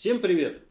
Всем 0.00 0.20
привет! 0.20 0.62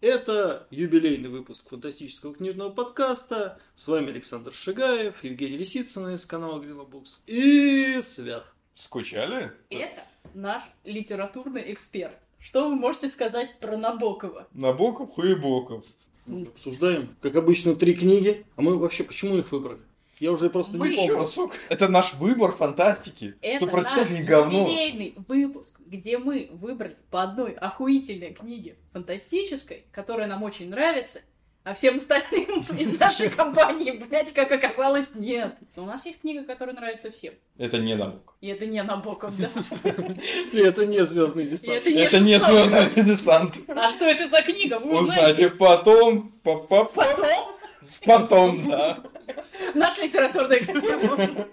Это 0.00 0.66
юбилейный 0.72 1.28
выпуск 1.28 1.68
фантастического 1.68 2.34
книжного 2.34 2.70
подкаста. 2.70 3.60
С 3.76 3.86
вами 3.86 4.10
Александр 4.10 4.52
Шигаев, 4.52 5.22
Евгений 5.22 5.58
Лисицын 5.58 6.08
из 6.16 6.26
канала 6.26 6.58
Глинобукс 6.58 7.22
и 7.28 8.00
Свят. 8.02 8.44
Скучали? 8.74 9.52
Это 9.70 10.02
наш 10.34 10.64
литературный 10.82 11.72
эксперт. 11.72 12.18
Что 12.40 12.68
вы 12.68 12.74
можете 12.74 13.08
сказать 13.10 13.60
про 13.60 13.76
Набокова? 13.76 14.48
Набоков, 14.52 15.12
Хуебоков. 15.12 15.84
Мы 16.26 16.40
уже 16.40 16.50
обсуждаем, 16.50 17.14
как 17.20 17.36
обычно, 17.36 17.76
три 17.76 17.94
книги. 17.94 18.44
А 18.56 18.62
мы 18.62 18.76
вообще 18.76 19.04
почему 19.04 19.36
их 19.36 19.52
выбрали? 19.52 19.82
Я 20.24 20.32
уже 20.32 20.48
просто 20.48 20.78
Мы 20.78 20.88
не 20.88 21.02
еще- 21.04 21.12
помню. 21.12 21.28
Сука, 21.28 21.56
Это 21.68 21.86
наш 21.88 22.14
выбор 22.14 22.50
фантастики. 22.52 23.34
Это 23.42 23.66
наш 23.66 24.08
не 24.08 24.22
говно. 24.22 24.60
юбилейный 24.60 25.14
выпуск, 25.28 25.78
где 25.84 26.16
мы 26.16 26.48
выбрали 26.50 26.96
по 27.10 27.22
одной 27.22 27.52
охуительной 27.52 28.32
книге 28.32 28.76
фантастической, 28.94 29.84
которая 29.92 30.26
нам 30.26 30.42
очень 30.42 30.70
нравится, 30.70 31.20
а 31.62 31.74
всем 31.74 31.98
остальным 31.98 32.60
из 32.78 32.98
нашей 32.98 33.28
компании, 33.36 33.90
блядь, 33.90 34.32
как 34.32 34.50
оказалось, 34.50 35.08
нет. 35.14 35.56
Но 35.76 35.82
у 35.82 35.86
нас 35.86 36.06
есть 36.06 36.22
книга, 36.22 36.44
которая 36.44 36.74
нравится 36.74 37.10
всем. 37.10 37.34
Это 37.58 37.76
не 37.76 37.94
Набоков. 37.94 38.34
И 38.40 38.48
это 38.48 38.64
не 38.64 38.82
Набоков, 38.82 39.34
да. 39.36 39.50
И 40.52 40.56
это 40.58 40.86
не 40.86 41.04
звездный 41.04 41.44
десант. 41.44 41.86
это 41.86 42.18
не 42.20 42.38
звездный 42.40 43.04
десант. 43.04 43.58
А 43.68 43.90
что 43.90 44.06
это 44.06 44.26
за 44.26 44.40
книга? 44.40 44.78
Вы 44.78 45.02
узнаете 45.02 45.32
Узнаете 45.32 45.50
потом. 45.50 46.32
Потом. 46.42 46.88
Потом, 48.06 48.70
да. 48.70 49.02
Наш 49.74 49.98
литературный 50.02 50.58
эксперт. 50.58 51.48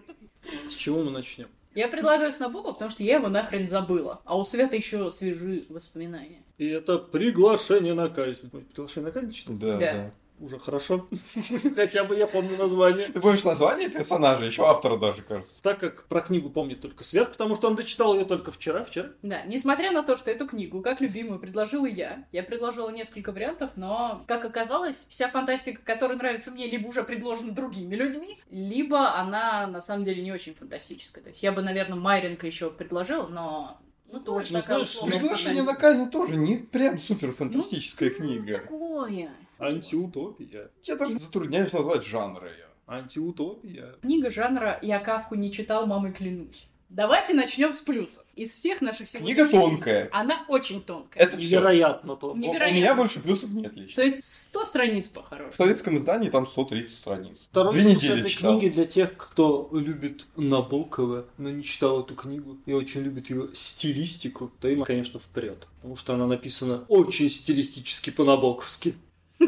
С 0.70 0.74
чего 0.74 1.04
мы 1.04 1.12
начнем? 1.12 1.48
Я 1.74 1.88
предлагаю 1.88 2.34
с 2.34 2.40
Набокова, 2.40 2.74
потому 2.74 2.92
что 2.92 3.04
я 3.04 3.16
его 3.16 3.30
нахрен 3.30 3.68
забыла. 3.68 4.22
А 4.26 4.38
у 4.38 4.44
Света 4.44 4.76
еще 4.76 5.10
свежи 5.10 5.66
воспоминания. 5.70 6.44
И 6.58 6.68
это 6.68 6.98
приглашение 6.98 7.94
на 7.94 8.10
казнь. 8.10 8.50
Приглашение 8.50 9.08
на 9.08 9.12
казнь 9.12 9.32
читал? 9.32 9.56
Да, 9.56 9.78
Да. 9.78 9.94
да. 9.94 10.12
Уже 10.42 10.58
хорошо. 10.58 11.08
Хотя 11.76 12.04
бы 12.04 12.16
я 12.16 12.26
помню 12.26 12.58
название. 12.58 13.08
Ты 13.08 13.22
помнишь 13.22 13.44
название 13.44 13.90
персонажа? 13.90 14.46
Еще 14.46 14.66
автора 14.66 14.98
даже, 14.98 15.22
кажется. 15.22 15.62
Так 15.62 15.80
как 15.80 16.06
про 16.08 16.22
книгу 16.22 16.50
помнит 16.50 16.82
только 16.82 17.04
Свят, 17.04 17.32
потому 17.32 17.56
что 17.56 17.68
он 17.68 17.76
дочитал 17.76 18.16
ее 18.16 18.26
только 18.26 18.52
вчера, 18.52 18.84
вчера. 18.84 19.10
Да, 19.22 19.44
несмотря 19.44 19.92
на 19.92 20.02
то, 20.02 20.16
что 20.16 20.32
эту 20.32 20.48
книгу, 20.48 20.82
как 20.82 21.00
любимую, 21.00 21.40
предложила 21.40 21.86
я, 21.86 22.26
я 22.32 22.42
предложила 22.42 22.90
несколько 22.90 23.32
вариантов, 23.32 23.72
но, 23.76 24.24
как 24.28 24.44
оказалось, 24.44 25.06
вся 25.10 25.30
фантастика, 25.30 25.82
которая 25.84 26.18
нравится 26.18 26.50
мне, 26.50 26.68
либо 26.68 26.88
уже 26.88 27.04
предложена 27.04 27.54
другими 27.54 27.94
людьми, 27.94 28.40
либо 28.50 29.14
она, 29.14 29.68
на 29.68 29.80
самом 29.80 30.04
деле, 30.04 30.24
не 30.24 30.32
очень 30.32 30.56
фантастическая. 30.56 31.24
То 31.24 31.30
есть 31.30 31.44
я 31.44 31.52
бы, 31.52 31.62
наверное, 31.62 32.00
Майренко 32.00 32.48
еще 32.48 32.72
предложила, 32.72 33.28
но... 33.28 33.78
Ну, 34.12 34.20
тоже 34.20 34.48
Ну, 34.52 34.60
знаешь, 34.60 35.00
Приглашение 35.00 35.64
на 35.64 35.74
казнь 35.74 36.10
тоже 36.10 36.36
не 36.36 36.58
прям 36.58 37.00
супер 37.00 37.32
фантастическая 37.32 38.10
Ну, 38.10 38.16
книга. 38.16 38.56
Такое. 38.56 39.30
Антиутопия. 39.62 40.70
Я 40.84 40.96
даже 40.96 41.14
затрудняюсь 41.20 41.72
назвать 41.74 42.06
жанр 42.06 42.44
ее. 42.46 42.66
Антиутопия. 42.88 43.96
Книга 44.02 44.30
жанра 44.32 44.80
«Я 44.82 45.00
Кавку 45.00 45.36
не 45.36 45.52
читал, 45.52 45.86
мамой 45.88 46.12
клянусь». 46.14 46.66
Давайте 46.90 47.34
начнем 47.34 47.72
с 47.72 47.80
плюсов. 47.80 48.26
Из 48.36 48.54
всех 48.54 48.82
наших 48.82 49.10
Книга 49.10 49.48
сегодняшних... 49.48 49.52
тонкая. 49.62 50.10
Она 50.12 50.44
очень 50.50 50.82
тонкая. 50.84 51.24
Это 51.24 51.38
все. 51.38 51.56
Невероятно 51.56 52.18
то. 52.18 52.34
У 52.34 52.36
Невероятно. 52.36 52.76
меня 52.76 52.96
больше 52.96 53.22
плюсов 53.22 53.50
нет 53.52 53.74
То 53.76 53.80
лично. 53.80 54.02
есть 54.02 54.22
100 54.22 54.66
страниц 54.66 55.08
В 55.08 55.14
по-хорошему. 55.14 55.54
советском 55.54 55.98
издании 55.98 56.30
там 56.30 56.46
130 56.46 56.94
страниц. 56.94 57.48
Второй 57.50 57.72
Две 57.76 57.86
недели 57.96 58.20
этой 58.20 58.30
читал. 58.30 58.60
книги 58.60 58.74
для 58.74 58.84
тех, 58.84 59.16
кто 59.16 59.70
любит 59.72 60.28
Набокова, 60.36 61.28
но 61.38 61.50
не 61.50 61.64
читал 61.64 62.02
эту 62.02 62.14
книгу 62.14 62.58
и 62.66 62.74
очень 62.74 63.00
любит 63.04 63.30
его 63.30 63.48
стилистику, 63.54 64.52
то 64.60 64.68
им, 64.68 64.84
конечно, 64.84 65.18
вперед. 65.18 65.70
Потому 65.78 65.96
что 65.96 66.14
она 66.16 66.28
написана 66.28 66.84
очень 66.90 67.30
стилистически 67.30 68.10
по-набоковски. 68.10 68.96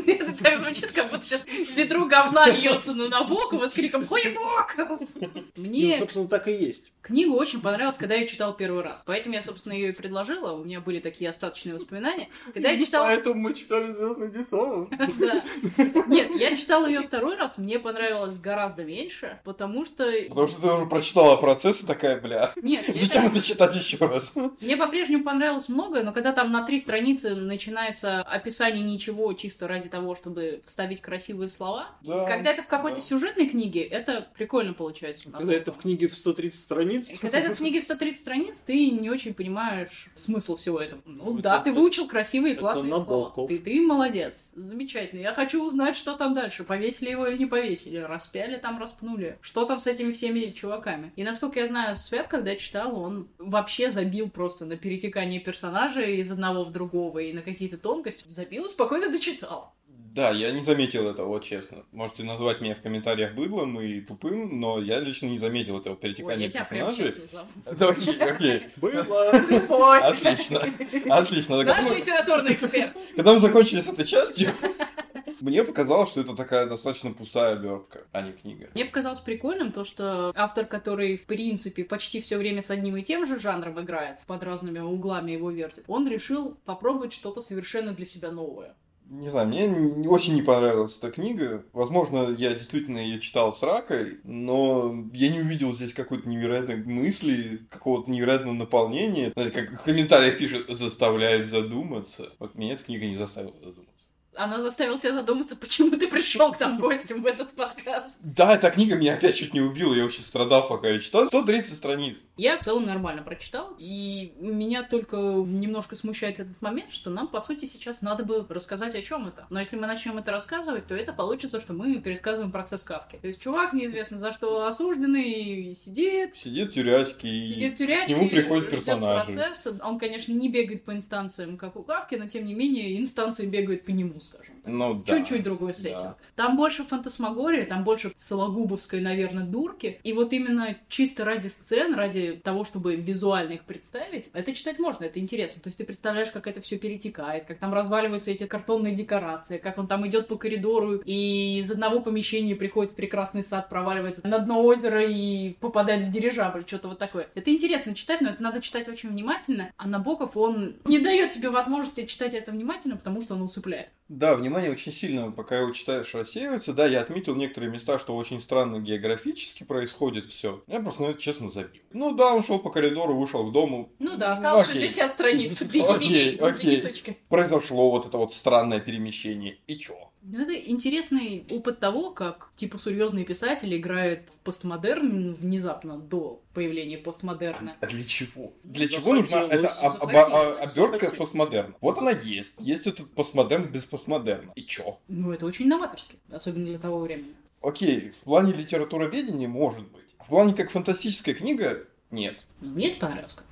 Это 0.07 0.43
так 0.43 0.59
звучит, 0.59 0.91
как 0.91 1.09
будто 1.09 1.23
сейчас 1.23 1.45
ведро 1.75 2.05
говна 2.05 2.47
льется 2.49 2.93
на 2.93 3.09
Набокова 3.09 3.67
с 3.67 3.73
криком 3.73 4.05
«Ой, 4.09 4.33
Боков!». 4.33 5.01
Ну, 5.15 5.29
Мне 5.55 5.97
собственно, 5.97 6.27
так 6.27 6.47
и 6.47 6.53
есть. 6.53 6.91
книгу 7.01 7.35
очень 7.35 7.61
понравилась, 7.61 7.97
когда 7.97 8.15
я 8.15 8.27
читала 8.27 8.53
первый 8.53 8.83
раз. 8.83 9.03
Поэтому 9.05 9.35
я, 9.35 9.41
собственно, 9.41 9.73
ее 9.73 9.89
и 9.89 9.91
предложила. 9.91 10.53
У 10.53 10.63
меня 10.63 10.81
были 10.81 10.99
такие 10.99 11.29
остаточные 11.29 11.75
воспоминания. 11.75 12.29
Когда 12.53 12.71
я 12.71 12.79
читала... 12.83 13.05
Поэтому 13.05 13.35
мы 13.35 13.53
читали 13.53 13.91
Звездный 13.91 14.31
десант. 14.31 14.89
Нет, 16.07 16.31
я 16.35 16.55
читала 16.55 16.87
ее 16.87 17.01
второй 17.01 17.35
раз, 17.35 17.57
мне 17.57 17.79
понравилось 17.79 18.39
гораздо 18.39 18.83
меньше, 18.83 19.39
потому 19.43 19.85
что... 19.85 20.11
Потому 20.29 20.47
что 20.47 20.61
ты 20.61 20.67
уже 20.67 20.85
прочитала 20.85 21.35
процесс 21.37 21.83
и 21.83 21.85
такая, 21.85 22.19
бля, 22.19 22.51
Нет, 22.61 22.85
зачем 22.87 23.27
это 23.27 23.41
читать 23.41 23.75
еще 23.75 23.97
раз? 23.97 24.33
Мне 24.61 24.77
по-прежнему 24.77 25.23
понравилось 25.23 25.69
многое, 25.69 26.03
но 26.03 26.11
когда 26.11 26.31
там 26.31 26.51
на 26.51 26.65
три 26.65 26.79
страницы 26.79 27.35
начинается 27.35 28.21
описание 28.21 28.83
ничего 28.83 29.33
чисто 29.33 29.67
ради 29.67 29.82
того, 29.89 30.15
чтобы 30.15 30.61
вставить 30.65 31.01
красивые 31.01 31.49
слова, 31.49 31.89
Да, 32.01 32.25
когда 32.25 32.51
это 32.51 32.63
в 32.63 32.67
какой-то 32.67 32.97
да. 32.97 33.01
сюжетной 33.01 33.47
книге, 33.49 33.83
это 33.83 34.27
прикольно 34.35 34.73
получается. 34.73 35.29
Когда 35.31 35.53
это 35.53 35.71
в 35.71 35.77
книге 35.77 36.07
в 36.07 36.17
130 36.17 36.59
страниц. 36.59 37.11
Когда 37.19 37.39
это 37.39 37.53
в 37.53 37.57
книге 37.57 37.79
в 37.81 37.83
130 37.83 38.19
страниц, 38.19 38.59
ты 38.61 38.89
не 38.91 39.09
очень 39.09 39.33
понимаешь 39.33 40.07
смысл 40.13 40.55
всего 40.55 40.79
этого. 40.79 41.01
Ну 41.05 41.33
Ну, 41.33 41.39
да, 41.39 41.55
это- 41.55 41.65
ты 41.65 41.73
выучил 41.73 42.07
красивые 42.07 42.53
это 42.53 42.61
классные 42.61 42.93
слова. 42.93 43.47
Ты, 43.47 43.57
ты 43.59 43.81
молодец, 43.81 44.51
замечательно. 44.55 45.19
Я 45.21 45.33
хочу 45.33 45.63
узнать, 45.63 45.95
что 45.95 46.15
там 46.15 46.33
дальше. 46.33 46.63
Повесили 46.63 47.09
его 47.09 47.27
или 47.27 47.37
не 47.37 47.45
повесили, 47.45 47.97
распяли 47.97 48.57
там, 48.57 48.79
распнули. 48.79 49.37
Что 49.41 49.65
там 49.65 49.79
с 49.79 49.87
этими 49.87 50.11
всеми 50.11 50.51
чуваками. 50.51 51.11
И 51.15 51.23
насколько 51.23 51.59
я 51.59 51.65
знаю, 51.65 51.95
Свет, 51.95 52.27
когда 52.27 52.55
читал, 52.55 52.97
он 52.99 53.27
вообще 53.37 53.89
забил 53.91 54.29
просто 54.29 54.65
на 54.65 54.75
перетекание 54.77 55.39
персонажей 55.39 56.17
из 56.17 56.31
одного 56.31 56.63
в 56.63 56.71
другого 56.71 57.19
и 57.19 57.33
на 57.33 57.41
какие-то 57.41 57.77
тонкости. 57.77 58.25
Забил 58.27 58.65
и 58.65 58.69
спокойно 58.69 59.09
дочитал. 59.09 59.72
Да, 60.13 60.29
я 60.29 60.51
не 60.51 60.61
заметил 60.61 61.09
этого, 61.09 61.27
вот 61.27 61.43
честно. 61.43 61.85
Можете 61.91 62.23
назвать 62.23 62.61
меня 62.61 62.75
в 62.75 62.81
комментариях 62.81 63.33
быдлом 63.33 63.81
и 63.81 63.99
тупым, 63.99 64.59
но 64.59 64.79
я 64.79 64.99
лично 64.99 65.25
не 65.25 65.39
заметил 65.39 65.79
этого 65.79 65.95
Ой, 65.95 65.99
перетекания 65.99 66.45
я 66.45 66.51
тебя 66.51 66.65
прям 66.65 66.95
персонажей. 66.95 67.23
Да, 67.79 67.89
Окей, 67.89 68.19
окей. 68.19 68.67
Было. 68.75 69.31
Ой. 69.69 70.01
Отлично. 70.01 70.61
Отлично. 71.09 71.63
Наш 71.63 71.85
мы- 71.85 71.95
литературный 71.95 72.53
эксперт. 72.53 72.91
Когда 73.15 73.33
мы 73.33 73.39
закончили 73.39 73.81
с 73.81 73.87
этой 73.87 74.05
частью, 74.05 74.51
мне 75.41 75.63
показалось, 75.63 76.11
что 76.11 76.21
это 76.21 76.35
такая 76.35 76.67
достаточно 76.67 77.11
пустая 77.11 77.53
обертка, 77.53 78.05
а 78.11 78.21
не 78.21 78.33
книга. 78.33 78.69
Мне 78.75 78.85
показалось 78.85 79.19
прикольным 79.19 79.71
то, 79.71 79.83
что 79.83 80.31
автор, 80.35 80.65
который, 80.65 81.17
в 81.17 81.25
принципе, 81.25 81.83
почти 81.85 82.21
все 82.21 82.37
время 82.37 82.61
с 82.61 82.69
одним 82.69 82.97
и 82.97 83.01
тем 83.01 83.25
же 83.25 83.39
жанром 83.39 83.81
играет, 83.81 84.23
под 84.27 84.43
разными 84.43 84.77
углами 84.77 85.31
его 85.31 85.49
вертит, 85.49 85.85
он 85.87 86.07
решил 86.07 86.55
попробовать 86.65 87.13
что-то 87.13 87.41
совершенно 87.41 87.93
для 87.93 88.05
себя 88.05 88.29
новое. 88.29 88.75
Не 89.09 89.29
знаю, 89.29 89.47
мне 89.47 89.67
не- 89.67 90.07
очень 90.07 90.33
не 90.33 90.41
понравилась 90.41 90.97
эта 90.97 91.11
книга. 91.11 91.63
Возможно, 91.73 92.33
я 92.37 92.53
действительно 92.53 92.97
ее 92.97 93.19
читал 93.19 93.53
с 93.53 93.61
ракой, 93.61 94.19
но 94.23 94.93
я 95.13 95.29
не 95.29 95.39
увидел 95.41 95.73
здесь 95.73 95.93
какой-то 95.93 96.27
невероятной 96.29 96.77
мысли, 96.77 97.65
какого-то 97.69 98.09
невероятного 98.09 98.53
наполнения. 98.55 99.31
Знаете, 99.35 99.61
как 99.63 99.81
в 99.81 99.83
комментариях 99.83 100.37
пишут, 100.37 100.67
заставляет 100.75 101.47
задуматься. 101.47 102.33
Вот 102.39 102.55
меня 102.55 102.73
эта 102.73 102.83
книга 102.83 103.05
не 103.05 103.15
заставила 103.15 103.53
задуматься. 103.59 104.07
Она 104.35 104.61
заставила 104.61 104.99
тебя 104.99 105.13
задуматься, 105.13 105.55
почему 105.55 105.97
ты 105.97 106.07
пришел 106.07 106.51
к 106.51 106.59
нам 106.59 106.79
гостем 106.79 107.21
в 107.21 107.25
этот 107.25 107.51
подкаст. 107.51 108.17
Да, 108.21 108.55
эта 108.55 108.69
книга 108.71 108.95
меня 108.95 109.13
опять 109.13 109.35
чуть 109.35 109.53
не 109.53 109.61
убила, 109.61 109.93
я 109.93 110.05
очень 110.05 110.23
страдал, 110.23 110.67
пока 110.67 110.89
я 110.89 110.99
читал. 110.99 111.27
130 111.27 111.73
страниц. 111.73 112.17
Я 112.37 112.57
в 112.57 112.63
целом 112.63 112.85
нормально 112.85 113.21
прочитал, 113.21 113.75
и 113.77 114.33
меня 114.39 114.83
только 114.83 115.17
немножко 115.17 115.95
смущает 115.95 116.39
этот 116.39 116.61
момент, 116.61 116.91
что 116.91 117.09
нам, 117.09 117.27
по 117.27 117.39
сути, 117.39 117.65
сейчас 117.65 118.01
надо 118.01 118.23
бы 118.23 118.45
рассказать, 118.49 118.95
о 118.95 119.01
чем 119.01 119.27
это. 119.27 119.45
Но 119.49 119.59
если 119.59 119.75
мы 119.75 119.87
начнем 119.87 120.17
это 120.17 120.31
рассказывать, 120.31 120.87
то 120.87 120.95
это 120.95 121.13
получится, 121.13 121.59
что 121.59 121.73
мы 121.73 121.99
пересказываем 121.99 122.51
процесс 122.51 122.83
Кавки. 122.83 123.17
То 123.21 123.27
есть 123.27 123.41
чувак 123.41 123.73
неизвестно 123.73 124.17
за 124.17 124.33
что 124.33 124.65
осужденный 124.65 125.75
сидит, 125.75 126.35
Сидит 126.35 126.71
в 126.71 126.73
тюрячке 126.73 127.27
и... 127.27 127.45
Сидит 127.45 127.75
в 127.75 127.77
тюрячке, 127.77 128.13
к 128.13 128.17
нему 128.17 128.29
приходят 128.29 128.69
персонажи. 128.69 129.25
процесса. 129.25 129.79
Он, 129.83 129.99
конечно, 129.99 130.33
не 130.33 130.49
бегает 130.49 130.83
по 130.85 130.91
инстанциям, 130.91 131.57
как 131.57 131.75
у 131.75 131.83
Кавки, 131.83 132.15
но, 132.15 132.27
тем 132.27 132.45
не 132.45 132.53
менее, 132.53 132.99
инстанции 132.99 133.45
бегают 133.45 133.85
по 133.85 133.91
нему, 133.91 134.19
скажем 134.23 134.55
так. 134.61 134.73
Ну 134.73 135.03
да. 135.05 135.17
Чуть-чуть 135.17 135.43
другой 135.43 135.73
сеттинг. 135.73 136.01
Да. 136.01 136.17
Там 136.35 136.57
больше 136.57 136.83
фантасмагории, 136.83 137.63
там 137.63 137.83
больше 137.83 138.11
сологубовской, 138.15 139.01
наверное, 139.01 139.45
дурки. 139.45 139.99
И 140.03 140.13
вот 140.13 140.33
именно 140.33 140.77
чисто 140.87 141.25
ради 141.25 141.47
сцен, 141.47 141.93
ради 141.93 142.41
того, 142.43 142.63
чтобы 142.63 142.95
визуально 142.95 143.53
их 143.53 143.65
представить, 143.65 144.29
это 144.33 144.53
читать 144.53 144.79
можно, 144.79 145.05
это 145.05 145.19
интересно. 145.19 145.61
То 145.61 145.67
есть 145.67 145.77
ты 145.77 145.83
представляешь, 145.83 146.31
как 146.31 146.47
это 146.47 146.61
все 146.61 146.77
перетекает, 146.77 147.45
как 147.45 147.59
там 147.59 147.73
разваливаются 147.73 148.31
эти 148.31 148.45
картонные 148.45 148.95
декорации, 148.95 149.57
как 149.57 149.77
он 149.77 149.87
там 149.87 150.07
идет 150.07 150.27
по 150.27 150.37
коридору 150.37 151.01
и 151.05 151.59
из 151.59 151.69
одного 151.69 151.99
помещения 151.99 152.55
приходит 152.55 152.93
в 152.93 152.95
прекрасный 152.95 153.43
сад, 153.43 153.69
проваливается 153.69 154.27
на 154.27 154.39
дно 154.39 154.63
озера 154.63 155.03
и 155.05 155.53
попадает 155.59 156.07
в 156.07 156.11
дирижабль, 156.11 156.63
что-то 156.65 156.87
вот 156.87 156.99
такое. 156.99 157.29
Это 157.35 157.51
интересно 157.51 157.95
читать, 157.95 158.21
но 158.21 158.29
это 158.29 158.41
надо 158.41 158.61
читать 158.61 158.87
очень 158.87 159.09
внимательно. 159.09 159.71
А 159.77 159.87
Набоков, 159.87 160.37
он 160.37 160.75
не 160.85 160.99
дает 160.99 161.31
тебе 161.31 161.49
возможности 161.49 162.05
читать 162.05 162.33
это 162.33 162.51
внимательно, 162.51 162.97
потому 162.97 163.21
что 163.21 163.35
он 163.35 163.41
усыпляет. 163.41 163.89
Да, 164.13 164.35
внимание 164.35 164.71
очень 164.71 164.93
сильно, 164.93 165.31
пока 165.31 165.57
его 165.57 165.71
читаешь, 165.71 166.13
рассеивается. 166.13 166.71
Да, 166.71 166.85
я 166.85 167.01
отметил 167.01 167.33
некоторые 167.33 167.71
места, 167.71 167.97
что 167.97 168.15
очень 168.15 168.41
странно 168.41 168.79
географически 168.79 169.63
происходит 169.63 170.25
все. 170.25 170.63
Я 170.67 170.81
просто, 170.81 171.01
ну, 171.01 171.09
это 171.09 171.19
честно 171.19 171.49
забил. 171.49 171.81
Ну 171.91 172.13
да, 172.13 172.35
он 172.35 172.43
шел 172.43 172.59
по 172.59 172.69
коридору, 172.69 173.15
вышел 173.15 173.49
к 173.49 173.51
дому. 173.51 173.91
Ну 173.97 174.15
да, 174.15 174.33
осталось 174.33 174.69
Окей. 174.69 174.83
60 174.83 175.13
страниц. 175.13 175.61
Окей, 175.89 176.35
окей. 176.35 176.77
Записочки. 176.77 177.17
Произошло 177.27 177.89
вот 177.89 178.05
это 178.05 178.19
вот 178.19 178.31
странное 178.31 178.79
перемещение. 178.79 179.57
И 179.65 179.77
чё? 179.79 179.95
Ну, 180.25 180.41
это 180.41 180.53
интересный 180.57 181.45
опыт 181.49 181.79
того, 181.79 182.11
как, 182.11 182.49
типа, 182.55 182.77
серьезные 182.79 183.25
писатели 183.25 183.75
играют 183.77 184.21
в 184.29 184.37
постмодерн 184.39 185.33
внезапно 185.33 185.97
до 185.97 186.41
появления 186.53 186.97
постмодерна. 186.97 187.75
А 187.81 187.87
для 187.87 188.03
чего? 188.05 188.53
Для 188.63 188.87
чего 188.87 189.13
нужна 189.15 189.41
эта 189.41 189.67
об- 189.67 190.01
об- 190.03 190.15
а- 190.15 190.55
обертка 190.61 191.11
постмодерна? 191.11 191.75
Вот 191.81 191.97
она 191.97 192.11
есть. 192.11 192.55
Есть 192.57 192.87
этот 192.87 193.11
постмодерн 193.11 193.65
без 193.65 193.83
постмодерна. 193.83 194.53
И 194.55 194.63
чё? 194.63 194.97
Ну, 195.09 195.33
это 195.33 195.45
очень 195.45 195.67
новаторски, 195.67 196.17
особенно 196.31 196.67
для 196.67 196.79
того 196.79 196.99
времени. 196.99 197.33
Окей, 197.61 198.11
в 198.11 198.23
плане 198.23 198.53
литературоведения 198.53 199.49
может 199.49 199.89
быть. 199.91 200.03
В 200.19 200.27
плане 200.27 200.53
как 200.53 200.71
фантастическая 200.71 201.35
книга 201.35 201.85
нет. 202.11 202.45
Мне 202.61 202.91
это 202.91 202.99
понравилось 203.01 203.33
как. 203.33 203.45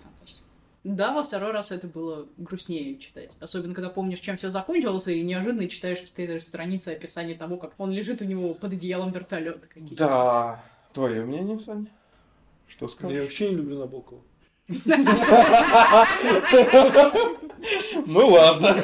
Да, 0.84 1.14
во 1.14 1.24
второй 1.24 1.52
раз 1.52 1.72
это 1.72 1.88
было 1.88 2.28
грустнее 2.38 2.98
читать. 2.98 3.30
Особенно, 3.40 3.76
когда 3.76 3.90
помнишь, 3.90 4.20
чем 4.20 4.36
все 4.38 4.50
закончилось, 4.50 5.08
и 5.08 5.22
неожиданно 5.22 5.68
читаешь 5.68 6.00
четыре 6.00 6.42
страницы 6.42 6.90
описания 6.90 7.36
того, 7.36 7.58
как 7.58 7.74
он 7.78 7.92
лежит 7.92 8.22
у 8.22 8.26
него 8.26 8.56
под 8.56 8.74
одеялом 8.74 9.12
вертолета. 9.12 9.68
Да. 9.76 10.64
Твое 10.94 11.24
мнение, 11.24 11.60
Саня? 11.60 11.86
Что 12.68 12.86
Я 12.86 12.90
скажешь? 12.90 13.20
вообще 13.20 13.50
не 13.50 13.58
люблю 13.58 13.80
Набокова. 13.80 14.22
Ну 18.08 18.28
ладно. 18.30 18.76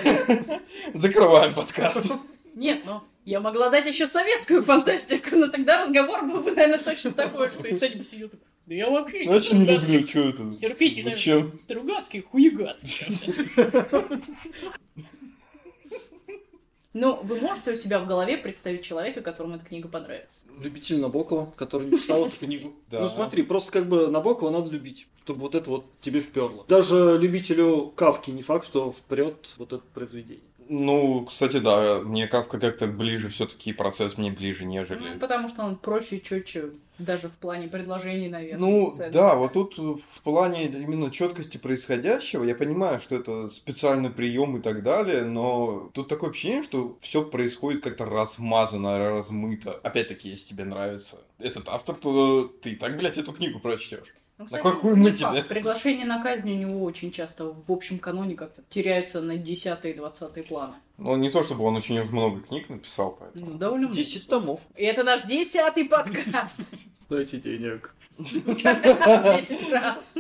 Закрываем 0.94 1.54
подкаст. 1.54 2.12
Нет, 2.54 2.84
ну, 2.86 3.02
я 3.26 3.40
могла 3.40 3.70
дать 3.70 3.88
еще 3.88 4.06
советскую 4.08 4.62
фантастику, 4.62 5.36
но 5.36 5.48
тогда 5.48 5.80
разговор 5.82 6.26
был 6.26 6.42
бы, 6.42 6.52
наверное, 6.52 6.78
точно 6.78 7.12
такой, 7.12 7.50
что 7.50 7.68
и 7.68 7.74
Саня 7.74 7.98
бы 7.98 8.04
сидел 8.04 8.30
такой, 8.30 8.46
да 8.68 8.76
я 8.76 8.90
вообще 8.90 9.24
Ну, 9.26 9.32
очень 9.32 9.58
не 9.60 9.66
Стругацкий, 9.66 9.94
люблю, 9.94 10.08
что 10.08 10.20
это? 10.30 10.58
терпеть 10.58 10.98
не 10.98 11.04
Зачем? 11.04 11.40
знаю, 11.40 11.58
Стругацкий, 11.58 12.22
хуегацкий. 12.22 13.34
Ну, 16.94 17.20
вы 17.22 17.40
можете 17.40 17.72
у 17.74 17.76
себя 17.76 18.00
в 18.00 18.08
голове 18.08 18.38
представить 18.38 18.82
человека, 18.82 19.22
которому 19.22 19.56
эта 19.56 19.66
книга 19.66 19.88
понравится? 19.88 20.40
Любитель 20.60 21.00
Набокова, 21.00 21.54
который 21.56 21.88
не 21.90 21.98
читал 22.00 22.26
эту 22.26 22.40
книгу. 22.40 22.74
Да. 22.90 23.02
Ну 23.02 23.10
смотри, 23.10 23.44
просто 23.44 23.72
как 23.72 23.88
бы 23.88 24.08
Набокова 24.08 24.50
надо 24.50 24.72
любить, 24.72 25.08
чтобы 25.24 25.42
вот 25.42 25.56
это 25.56 25.70
вот 25.70 25.86
тебе 26.02 26.22
вперло. 26.22 26.66
Даже 26.68 27.18
любителю 27.20 27.92
Кавки 27.96 28.32
не 28.32 28.42
факт, 28.42 28.66
что 28.66 28.92
впрет 28.92 29.54
вот 29.58 29.74
это 29.74 29.84
произведение. 29.94 30.44
Ну, 30.70 31.26
кстати, 31.26 31.60
да, 31.60 32.02
мне 32.02 32.28
Кавка 32.28 32.60
как-то 32.60 32.88
ближе, 32.88 33.30
все-таки 33.30 33.74
процесс 33.74 34.18
мне 34.18 34.32
ближе, 34.32 34.66
Ну, 34.66 34.72
нежели... 34.72 35.18
потому 35.18 35.48
что 35.48 35.64
он 35.64 35.76
проще, 35.78 36.20
четче, 36.20 36.72
даже 36.98 37.30
в 37.30 37.38
плане 37.38 37.68
предложений, 37.68 38.30
наверное. 38.30 38.60
Ну, 38.60 38.92
сцен. 38.92 39.12
да, 39.12 39.36
вот 39.36 39.54
тут 39.54 39.78
в 39.78 40.22
плане 40.24 40.66
именно 40.66 41.12
четкости 41.12 41.58
происходящего, 41.58 42.44
я 42.44 42.56
понимаю, 42.56 43.00
что 43.00 43.16
это 43.16 43.50
специальный 43.50 44.10
прием 44.10 44.58
и 44.58 44.62
так 44.62 44.84
далее, 44.84 45.24
но 45.24 45.90
тут 45.94 46.08
такое 46.08 46.32
ощущение, 46.32 46.64
что 46.64 46.98
все 47.02 47.24
происходит 47.24 47.84
как-то 47.84 48.06
размазано, 48.06 48.98
размыто. 48.98 49.74
Опять-таки, 49.84 50.30
если 50.30 50.50
тебе 50.50 50.66
нравится 50.66 51.18
этот 51.40 51.70
автор, 51.70 51.96
то 51.96 52.48
ты 52.48 52.72
и 52.72 52.76
так, 52.76 52.98
блядь, 52.98 53.18
эту 53.18 53.32
книгу 53.32 53.60
прочтешь. 53.60 54.14
Ну, 54.38 54.46
На 54.52 54.60
какую 54.60 54.96
мы 54.96 55.12
тебе? 55.12 55.44
Приглашение 55.44 56.06
на 56.06 56.22
казнь 56.22 56.52
у 56.52 56.56
него 56.56 56.84
очень 56.84 57.12
часто 57.12 57.46
в 57.46 57.72
общем 57.72 57.98
каноне 57.98 58.36
как-то 58.36 58.62
теряются 58.70 59.22
на 59.22 59.38
10 59.38 59.96
20 59.96 60.48
планы. 60.48 60.76
Ну, 60.98 61.16
не 61.16 61.30
то 61.30 61.44
чтобы 61.44 61.64
он 61.64 61.76
очень 61.76 62.00
уж 62.00 62.10
много 62.10 62.42
книг 62.42 62.70
написал, 62.70 63.18
поэтому... 63.20 63.52
Ну, 63.52 63.58
довольно 63.58 63.88
много. 63.88 63.98
10 63.98 64.28
томов. 64.28 64.62
И 64.76 64.84
это 64.84 65.04
наш 65.04 65.24
десятый 65.24 65.86
подкаст. 65.86 66.74
Дайте 67.10 67.38
денег. 67.38 67.94
Десять 68.18 69.72
раз. 69.72 70.16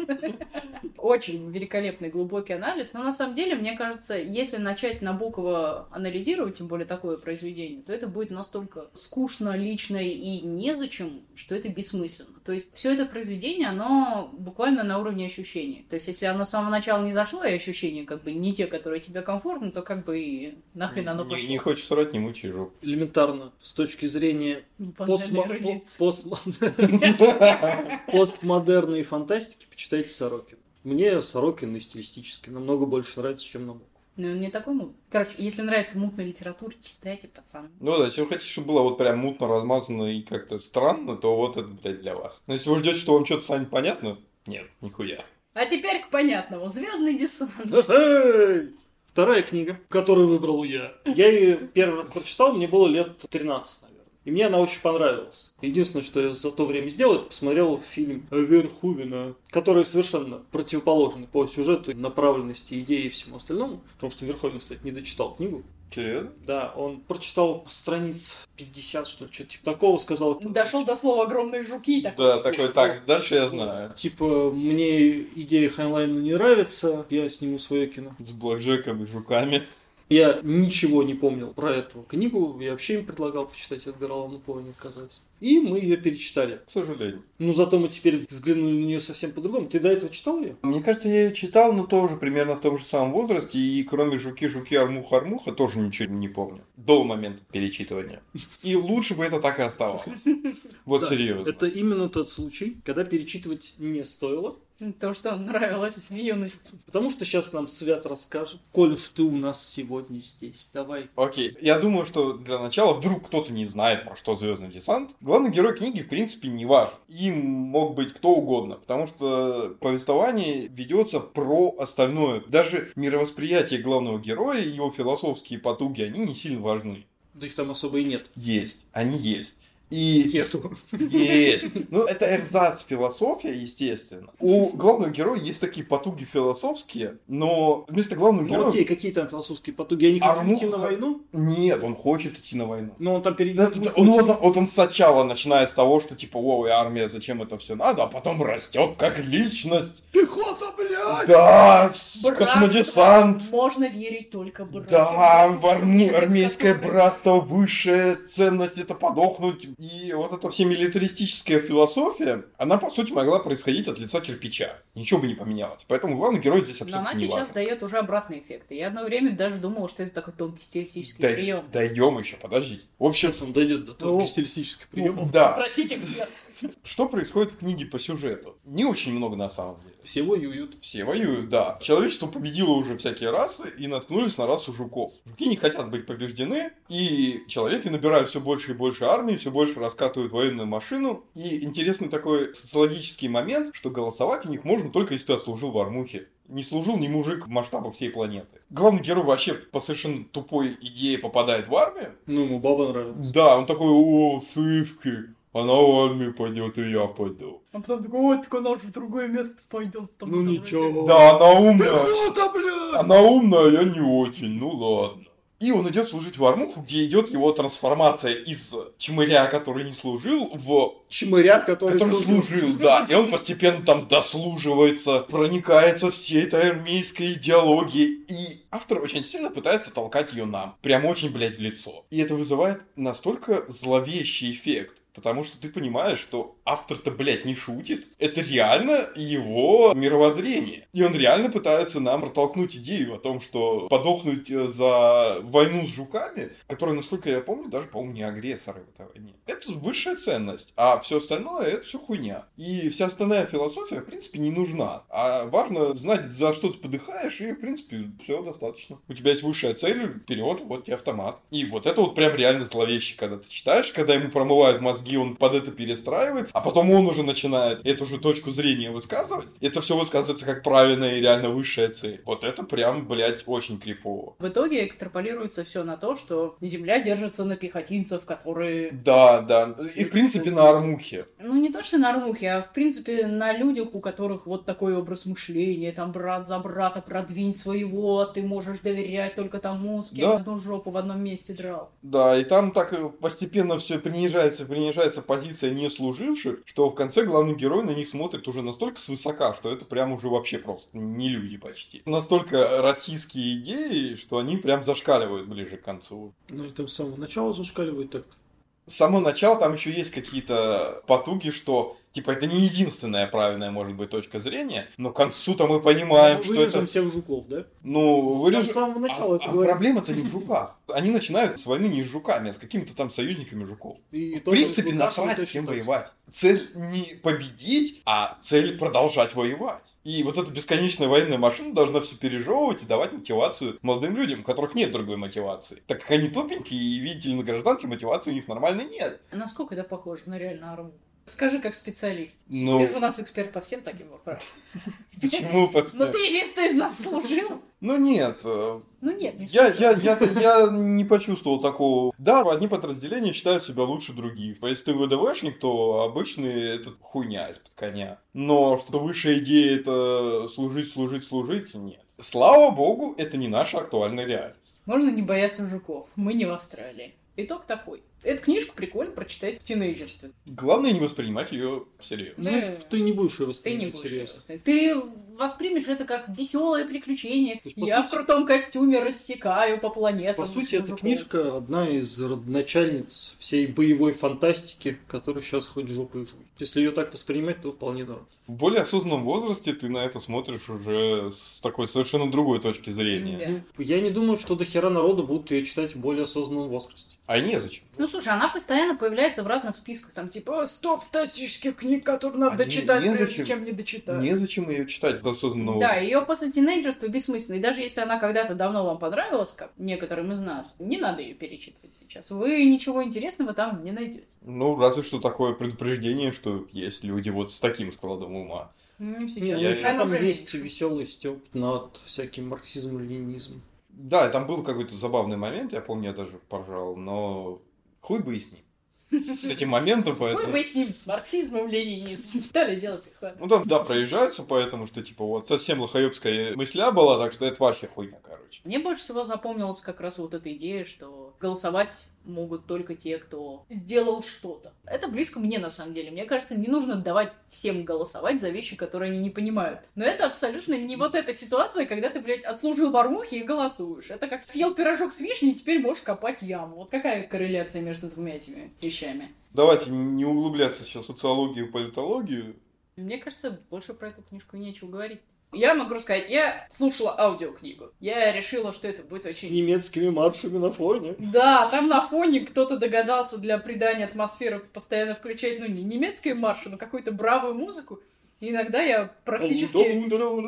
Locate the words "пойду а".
207.07-207.79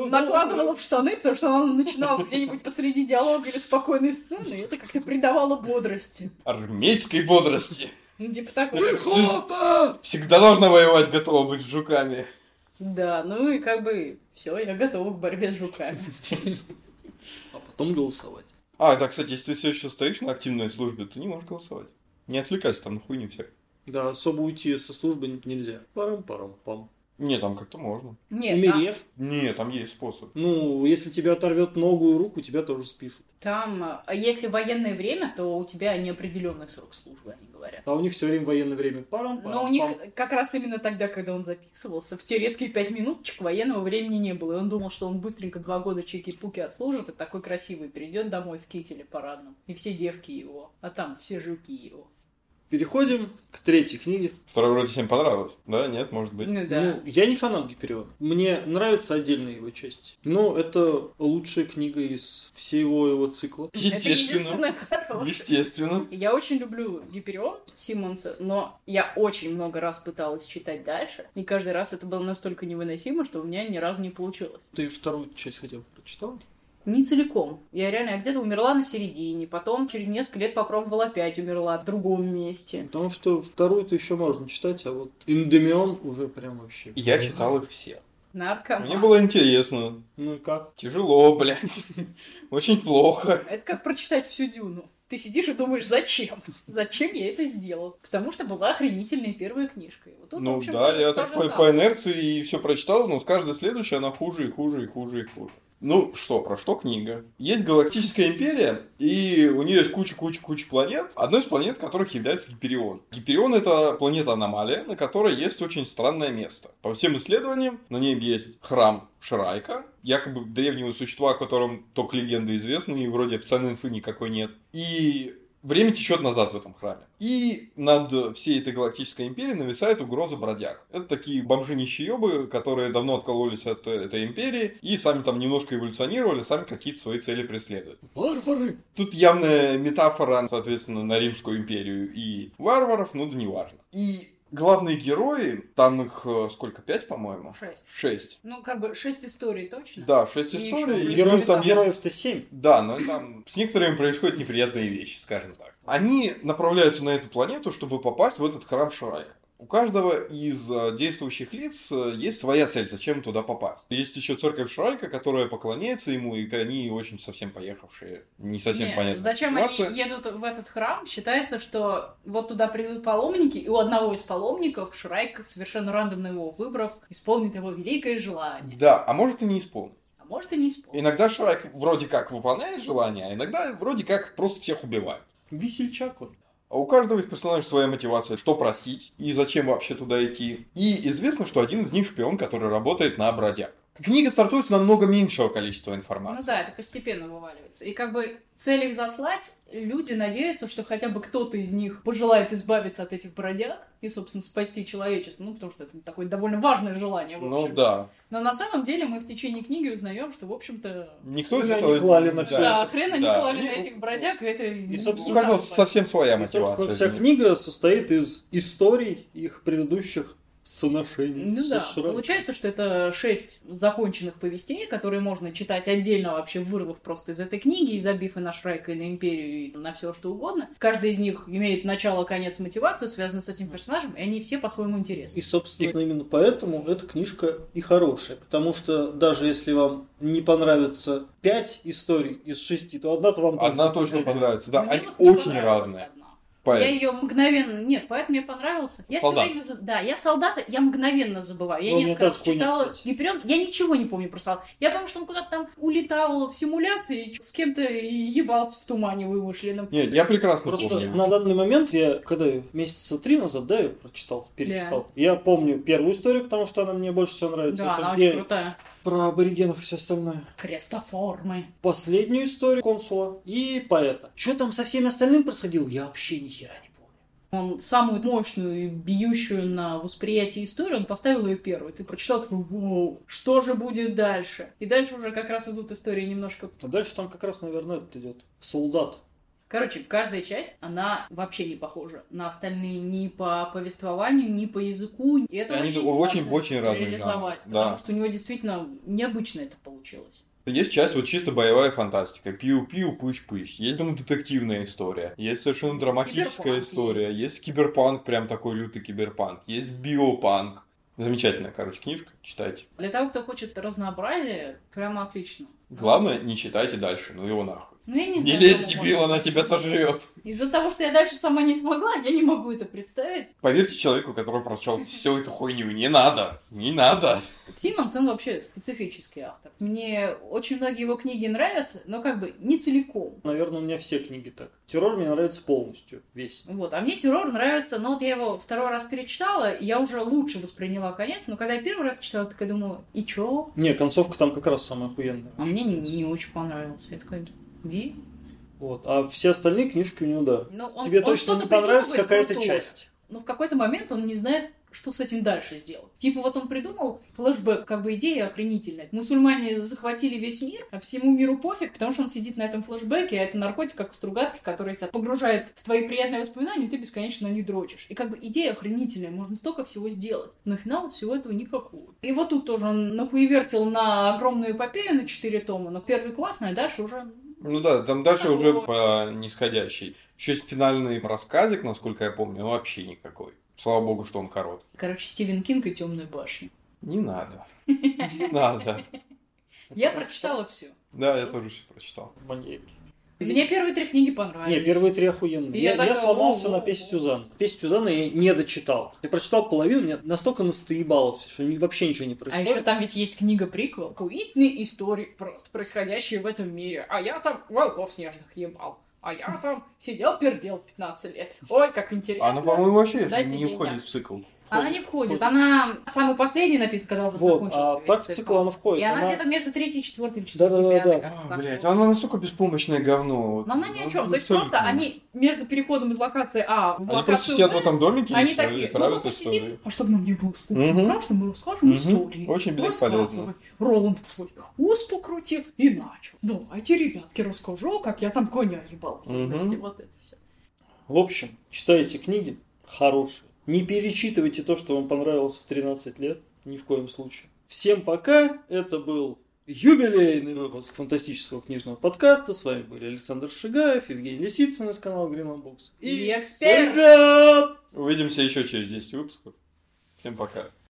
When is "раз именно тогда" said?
40.32-41.08